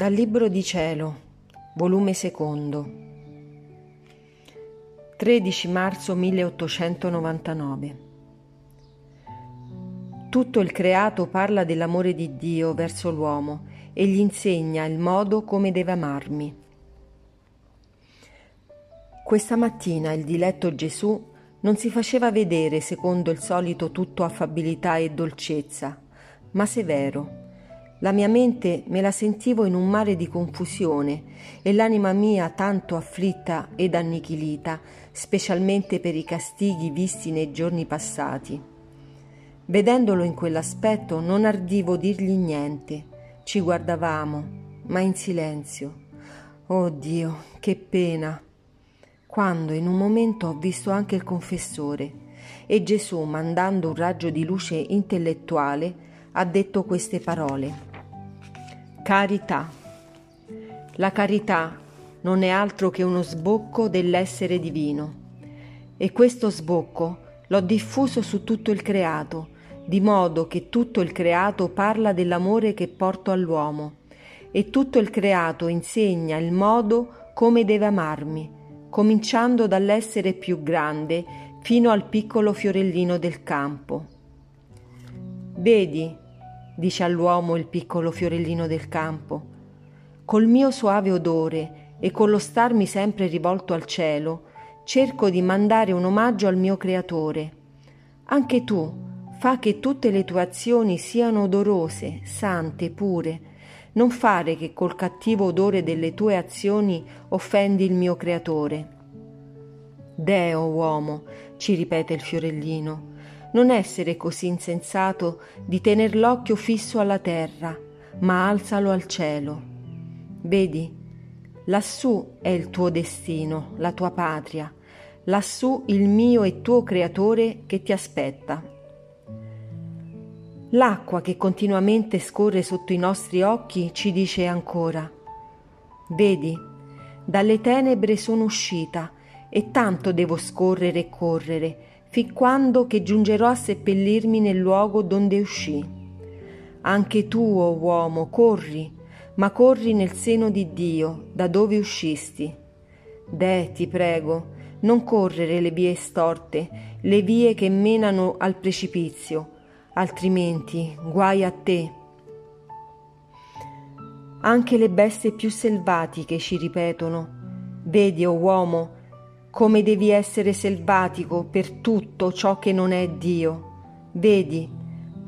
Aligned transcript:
Dal 0.00 0.14
Libro 0.14 0.48
di 0.48 0.62
Cielo, 0.62 1.14
volume 1.74 2.14
secondo, 2.14 2.90
13 5.18 5.68
marzo 5.68 6.14
1899. 6.14 7.98
Tutto 10.30 10.60
il 10.60 10.72
creato 10.72 11.26
parla 11.26 11.64
dell'amore 11.64 12.14
di 12.14 12.34
Dio 12.36 12.72
verso 12.72 13.10
l'uomo 13.10 13.66
e 13.92 14.06
gli 14.06 14.20
insegna 14.20 14.86
il 14.86 14.98
modo 14.98 15.44
come 15.44 15.70
deve 15.70 15.92
amarmi. 15.92 16.56
Questa 19.22 19.56
mattina 19.56 20.12
il 20.12 20.24
diletto 20.24 20.74
Gesù 20.74 21.30
non 21.60 21.76
si 21.76 21.90
faceva 21.90 22.32
vedere 22.32 22.80
secondo 22.80 23.30
il 23.30 23.38
solito 23.38 23.90
tutto 23.90 24.24
affabilità 24.24 24.96
e 24.96 25.10
dolcezza, 25.10 26.00
ma 26.52 26.64
severo 26.64 27.39
la 28.00 28.12
mia 28.12 28.28
mente 28.28 28.82
me 28.86 29.00
la 29.00 29.10
sentivo 29.10 29.64
in 29.64 29.74
un 29.74 29.88
mare 29.88 30.16
di 30.16 30.26
confusione 30.26 31.22
e 31.62 31.72
l'anima 31.72 32.12
mia 32.12 32.48
tanto 32.48 32.96
afflitta 32.96 33.68
ed 33.76 33.94
annichilita, 33.94 34.80
specialmente 35.12 36.00
per 36.00 36.14
i 36.14 36.24
castighi 36.24 36.90
visti 36.90 37.30
nei 37.30 37.52
giorni 37.52 37.84
passati. 37.84 38.60
Vedendolo 39.66 40.24
in 40.24 40.34
quell'aspetto 40.34 41.20
non 41.20 41.44
ardivo 41.44 41.96
dirgli 41.96 42.32
niente, 42.32 43.04
ci 43.44 43.60
guardavamo, 43.60 44.44
ma 44.86 45.00
in 45.00 45.14
silenzio. 45.14 46.08
Oh 46.66 46.88
Dio, 46.88 47.36
che 47.60 47.76
pena! 47.76 48.40
Quando 49.26 49.74
in 49.74 49.86
un 49.86 49.96
momento 49.96 50.48
ho 50.48 50.58
visto 50.58 50.90
anche 50.90 51.16
il 51.16 51.22
confessore 51.22 52.28
e 52.66 52.82
Gesù, 52.82 53.20
mandando 53.20 53.88
un 53.88 53.94
raggio 53.94 54.30
di 54.30 54.44
luce 54.44 54.74
intellettuale, 54.74 56.08
ha 56.32 56.44
detto 56.44 56.84
queste 56.84 57.20
parole. 57.20 57.89
Carità. 59.10 59.68
La 60.92 61.10
carità 61.10 61.76
non 62.20 62.44
è 62.44 62.48
altro 62.48 62.90
che 62.90 63.02
uno 63.02 63.22
sbocco 63.22 63.88
dell'essere 63.88 64.60
divino 64.60 65.14
e 65.96 66.12
questo 66.12 66.48
sbocco 66.48 67.18
l'ho 67.48 67.60
diffuso 67.60 68.22
su 68.22 68.44
tutto 68.44 68.70
il 68.70 68.82
creato, 68.82 69.48
di 69.84 70.00
modo 70.00 70.46
che 70.46 70.68
tutto 70.68 71.00
il 71.00 71.10
creato 71.10 71.70
parla 71.70 72.12
dell'amore 72.12 72.72
che 72.72 72.86
porto 72.86 73.32
all'uomo 73.32 73.94
e 74.52 74.70
tutto 74.70 75.00
il 75.00 75.10
creato 75.10 75.66
insegna 75.66 76.36
il 76.36 76.52
modo 76.52 77.32
come 77.34 77.64
deve 77.64 77.86
amarmi, 77.86 78.48
cominciando 78.90 79.66
dall'essere 79.66 80.34
più 80.34 80.62
grande 80.62 81.24
fino 81.62 81.90
al 81.90 82.04
piccolo 82.04 82.52
fiorellino 82.52 83.18
del 83.18 83.42
campo. 83.42 84.06
Vedi, 85.56 86.16
dice 86.80 87.04
all'uomo 87.04 87.56
il 87.56 87.66
piccolo 87.66 88.10
fiorellino 88.10 88.66
del 88.66 88.88
campo. 88.88 89.42
Col 90.24 90.46
mio 90.46 90.70
suave 90.70 91.12
odore 91.12 91.96
e 92.00 92.10
con 92.10 92.30
lo 92.30 92.38
starmi 92.38 92.86
sempre 92.86 93.26
rivolto 93.26 93.74
al 93.74 93.84
cielo, 93.84 94.44
cerco 94.84 95.28
di 95.28 95.42
mandare 95.42 95.92
un 95.92 96.06
omaggio 96.06 96.46
al 96.46 96.56
mio 96.56 96.78
creatore. 96.78 97.52
Anche 98.24 98.64
tu, 98.64 98.90
fa 99.38 99.58
che 99.58 99.78
tutte 99.78 100.10
le 100.10 100.24
tue 100.24 100.40
azioni 100.40 100.96
siano 100.96 101.42
odorose, 101.42 102.20
sante, 102.24 102.90
pure. 102.90 103.40
Non 103.92 104.08
fare 104.08 104.56
che 104.56 104.72
col 104.72 104.96
cattivo 104.96 105.44
odore 105.44 105.82
delle 105.82 106.14
tue 106.14 106.34
azioni 106.34 107.04
offendi 107.28 107.84
il 107.84 107.92
mio 107.92 108.16
creatore. 108.16 108.88
Deo, 110.14 110.64
uomo, 110.64 111.24
ci 111.58 111.74
ripete 111.74 112.14
il 112.14 112.22
fiorellino, 112.22 113.08
non 113.52 113.70
essere 113.70 114.16
così 114.16 114.46
insensato 114.46 115.40
di 115.64 115.80
tener 115.80 116.14
l'occhio 116.14 116.56
fisso 116.56 117.00
alla 117.00 117.18
terra, 117.18 117.76
ma 118.20 118.48
alzalo 118.48 118.90
al 118.90 119.06
cielo. 119.06 119.62
Vedi, 120.42 120.96
lassù 121.66 122.38
è 122.40 122.48
il 122.48 122.70
tuo 122.70 122.90
destino, 122.90 123.72
la 123.76 123.92
tua 123.92 124.10
patria, 124.10 124.72
lassù 125.24 125.84
il 125.86 126.08
mio 126.08 126.42
e 126.42 126.62
tuo 126.62 126.82
creatore 126.82 127.62
che 127.66 127.82
ti 127.82 127.92
aspetta. 127.92 128.62
L'acqua 130.70 131.20
che 131.20 131.36
continuamente 131.36 132.20
scorre 132.20 132.62
sotto 132.62 132.92
i 132.92 132.96
nostri 132.96 133.42
occhi 133.42 133.90
ci 133.92 134.12
dice 134.12 134.46
ancora, 134.46 135.10
vedi, 136.10 136.56
dalle 137.24 137.60
tenebre 137.60 138.16
sono 138.16 138.44
uscita 138.44 139.12
e 139.48 139.70
tanto 139.72 140.12
devo 140.12 140.36
scorrere 140.36 141.00
e 141.00 141.08
correre, 141.08 141.89
fin 142.10 142.32
quando 142.32 142.86
che 142.86 143.02
giungerò 143.02 143.46
a 143.46 143.54
seppellirmi 143.54 144.40
nel 144.40 144.58
luogo 144.58 145.02
donde 145.02 145.40
uscì. 145.40 145.98
Anche 146.82 147.28
tu, 147.28 147.40
o 147.40 147.68
oh 147.68 147.78
uomo, 147.78 148.28
corri, 148.28 148.92
ma 149.36 149.50
corri 149.50 149.94
nel 149.94 150.12
seno 150.12 150.50
di 150.50 150.72
Dio, 150.72 151.28
da 151.32 151.46
dove 151.46 151.78
uscisti. 151.78 152.52
Deh, 153.30 153.70
ti 153.72 153.86
prego, 153.86 154.58
non 154.80 155.04
correre 155.04 155.60
le 155.60 155.70
vie 155.70 155.94
storte, 155.94 156.96
le 157.00 157.22
vie 157.22 157.54
che 157.54 157.68
menano 157.68 158.34
al 158.38 158.56
precipizio, 158.56 159.48
altrimenti 159.94 160.96
guai 161.12 161.44
a 161.44 161.50
te. 161.52 161.92
Anche 164.40 164.76
le 164.78 164.90
bestie 164.90 165.32
più 165.32 165.48
selvatiche 165.50 166.38
ci 166.38 166.56
ripetono. 166.56 167.38
Vedi, 167.84 168.24
o 168.24 168.32
oh 168.32 168.38
uomo, 168.38 168.90
come 169.50 169.82
devi 169.82 170.10
essere 170.10 170.52
selvatico 170.52 171.44
per 171.44 171.70
tutto 171.70 172.32
ciò 172.32 172.58
che 172.58 172.72
non 172.72 172.92
è 172.92 173.08
Dio. 173.08 174.08
Vedi, 174.12 174.68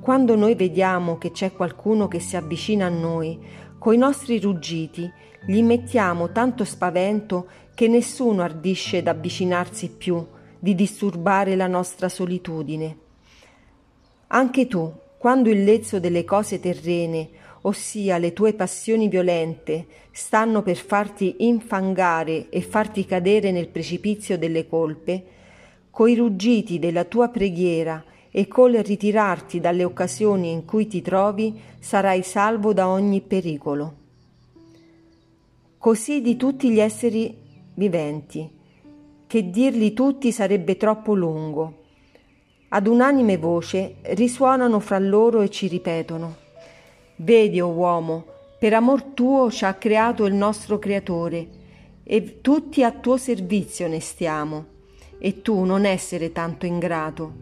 quando 0.00 0.36
noi 0.36 0.54
vediamo 0.54 1.18
che 1.18 1.32
c'è 1.32 1.52
qualcuno 1.52 2.08
che 2.08 2.20
si 2.20 2.36
avvicina 2.36 2.86
a 2.86 2.90
noi, 2.90 3.38
coi 3.78 3.96
nostri 3.96 4.38
ruggiti 4.38 5.10
gli 5.44 5.62
mettiamo 5.62 6.30
tanto 6.30 6.64
spavento 6.64 7.46
che 7.74 7.88
nessuno 7.88 8.42
ardisce 8.42 8.98
ad 8.98 9.08
avvicinarsi 9.08 9.90
più, 9.90 10.24
di 10.58 10.76
disturbare 10.76 11.56
la 11.56 11.66
nostra 11.66 12.08
solitudine. 12.08 12.96
Anche 14.28 14.66
tu, 14.68 14.92
quando 15.18 15.50
il 15.50 15.64
lezzo 15.64 15.98
delle 15.98 16.24
cose 16.24 16.60
terrene 16.60 17.28
ossia 17.62 18.18
le 18.18 18.32
tue 18.32 18.54
passioni 18.54 19.08
violente, 19.08 19.86
stanno 20.10 20.62
per 20.62 20.76
farti 20.76 21.36
infangare 21.38 22.48
e 22.48 22.60
farti 22.60 23.04
cadere 23.04 23.50
nel 23.50 23.68
precipizio 23.68 24.38
delle 24.38 24.66
colpe, 24.66 25.24
coi 25.90 26.14
ruggiti 26.14 26.78
della 26.78 27.04
tua 27.04 27.28
preghiera 27.28 28.02
e 28.30 28.48
col 28.48 28.72
ritirarti 28.72 29.60
dalle 29.60 29.84
occasioni 29.84 30.50
in 30.50 30.64
cui 30.64 30.86
ti 30.86 31.02
trovi, 31.02 31.60
sarai 31.78 32.22
salvo 32.22 32.72
da 32.72 32.88
ogni 32.88 33.20
pericolo. 33.20 34.00
Così 35.78 36.20
di 36.20 36.36
tutti 36.36 36.70
gli 36.70 36.80
esseri 36.80 37.36
viventi, 37.74 38.48
che 39.26 39.50
dirli 39.50 39.92
tutti 39.92 40.32
sarebbe 40.32 40.76
troppo 40.76 41.14
lungo. 41.14 41.80
Ad 42.68 42.86
unanime 42.86 43.36
voce 43.36 43.96
risuonano 44.02 44.80
fra 44.80 44.98
loro 44.98 45.42
e 45.42 45.50
ci 45.50 45.68
ripetono 45.68 46.41
Vedi, 47.16 47.60
o 47.60 47.68
oh 47.68 47.72
uomo, 47.72 48.24
per 48.58 48.74
amor 48.74 49.02
tuo 49.02 49.50
ci 49.50 49.64
ha 49.64 49.74
creato 49.74 50.24
il 50.24 50.34
nostro 50.34 50.78
Creatore, 50.78 51.48
e 52.04 52.40
tutti 52.40 52.82
a 52.82 52.92
tuo 52.92 53.16
servizio 53.16 53.88
ne 53.88 54.00
stiamo, 54.00 54.66
e 55.18 55.42
tu 55.42 55.64
non 55.64 55.84
essere 55.84 56.32
tanto 56.32 56.66
ingrato. 56.66 57.32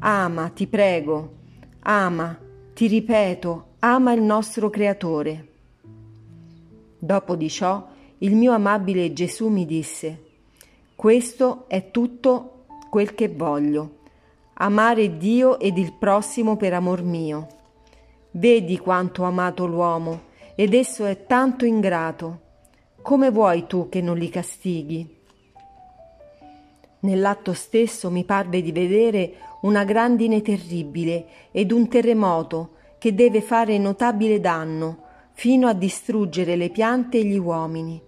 Ama, 0.00 0.48
ti 0.50 0.66
prego, 0.66 1.32
ama, 1.80 2.38
ti 2.74 2.86
ripeto, 2.86 3.66
ama 3.80 4.12
il 4.12 4.22
nostro 4.22 4.70
Creatore. 4.70 5.48
Dopo 6.98 7.36
di 7.36 7.48
ciò, 7.48 7.86
il 8.18 8.34
mio 8.34 8.52
amabile 8.52 9.12
Gesù 9.12 9.48
mi 9.48 9.66
disse, 9.66 10.22
questo 10.94 11.64
è 11.68 11.90
tutto 11.90 12.64
quel 12.88 13.14
che 13.14 13.28
voglio, 13.28 13.98
amare 14.54 15.18
Dio 15.18 15.58
ed 15.58 15.76
il 15.76 15.92
prossimo 15.92 16.56
per 16.56 16.72
amor 16.72 17.02
mio. 17.02 17.46
Vedi 18.36 18.76
quanto 18.76 19.22
ho 19.22 19.24
amato 19.24 19.64
l'uomo, 19.64 20.24
ed 20.56 20.74
esso 20.74 21.06
è 21.06 21.24
tanto 21.24 21.64
ingrato. 21.64 22.40
Come 23.00 23.30
vuoi 23.30 23.66
tu 23.66 23.88
che 23.88 24.02
non 24.02 24.18
li 24.18 24.28
castighi? 24.28 25.16
Nell'atto 27.00 27.54
stesso 27.54 28.10
mi 28.10 28.24
parve 28.24 28.60
di 28.60 28.72
vedere 28.72 29.36
una 29.62 29.84
grandine 29.84 30.42
terribile 30.42 31.26
ed 31.50 31.72
un 31.72 31.88
terremoto 31.88 32.72
che 32.98 33.14
deve 33.14 33.40
fare 33.40 33.78
notabile 33.78 34.38
danno 34.38 35.04
fino 35.32 35.66
a 35.66 35.72
distruggere 35.72 36.56
le 36.56 36.68
piante 36.68 37.16
e 37.16 37.24
gli 37.24 37.38
uomini. 37.38 37.98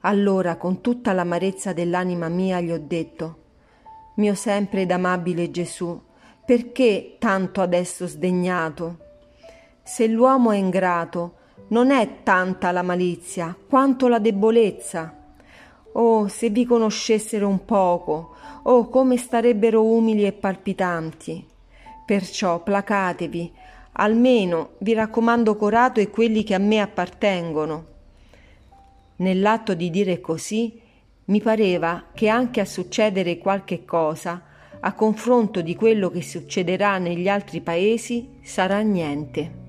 Allora, 0.00 0.56
con 0.56 0.80
tutta 0.80 1.12
l'amarezza 1.12 1.74
dell'anima 1.74 2.28
mia, 2.28 2.58
gli 2.62 2.70
ho 2.70 2.80
detto, 2.82 3.36
mio 4.16 4.34
sempre 4.34 4.82
ed 4.82 4.90
amabile 4.90 5.50
Gesù, 5.50 6.00
perché 6.42 7.16
tanto 7.18 7.60
adesso 7.60 8.06
sdegnato? 8.06 9.10
Se 9.82 10.06
l'uomo 10.06 10.52
è 10.52 10.56
ingrato, 10.56 11.34
non 11.68 11.90
è 11.90 12.22
tanta 12.22 12.70
la 12.70 12.82
malizia 12.82 13.56
quanto 13.68 14.08
la 14.08 14.18
debolezza. 14.18 15.14
Oh, 15.92 16.28
se 16.28 16.50
vi 16.50 16.64
conoscessero 16.64 17.46
un 17.48 17.64
poco, 17.64 18.34
oh, 18.62 18.88
come 18.88 19.16
starebbero 19.16 19.84
umili 19.84 20.24
e 20.24 20.32
palpitanti. 20.32 21.46
Perciò 22.04 22.62
placatevi, 22.62 23.52
Almeno 23.94 24.70
vi 24.78 24.94
raccomando 24.94 25.54
Corato 25.54 26.00
e 26.00 26.08
quelli 26.08 26.44
che 26.44 26.54
a 26.54 26.58
me 26.58 26.80
appartengono. 26.80 27.86
Nell'atto 29.16 29.74
di 29.74 29.90
dire 29.90 30.20
così, 30.20 30.80
mi 31.26 31.40
pareva 31.42 32.04
che 32.14 32.28
anche 32.28 32.60
a 32.60 32.64
succedere 32.64 33.36
qualche 33.36 33.84
cosa, 33.84 34.42
a 34.80 34.94
confronto 34.94 35.60
di 35.60 35.74
quello 35.74 36.10
che 36.10 36.22
succederà 36.22 36.96
negli 36.96 37.28
altri 37.28 37.60
paesi, 37.60 38.38
sarà 38.40 38.80
niente. 38.80 39.61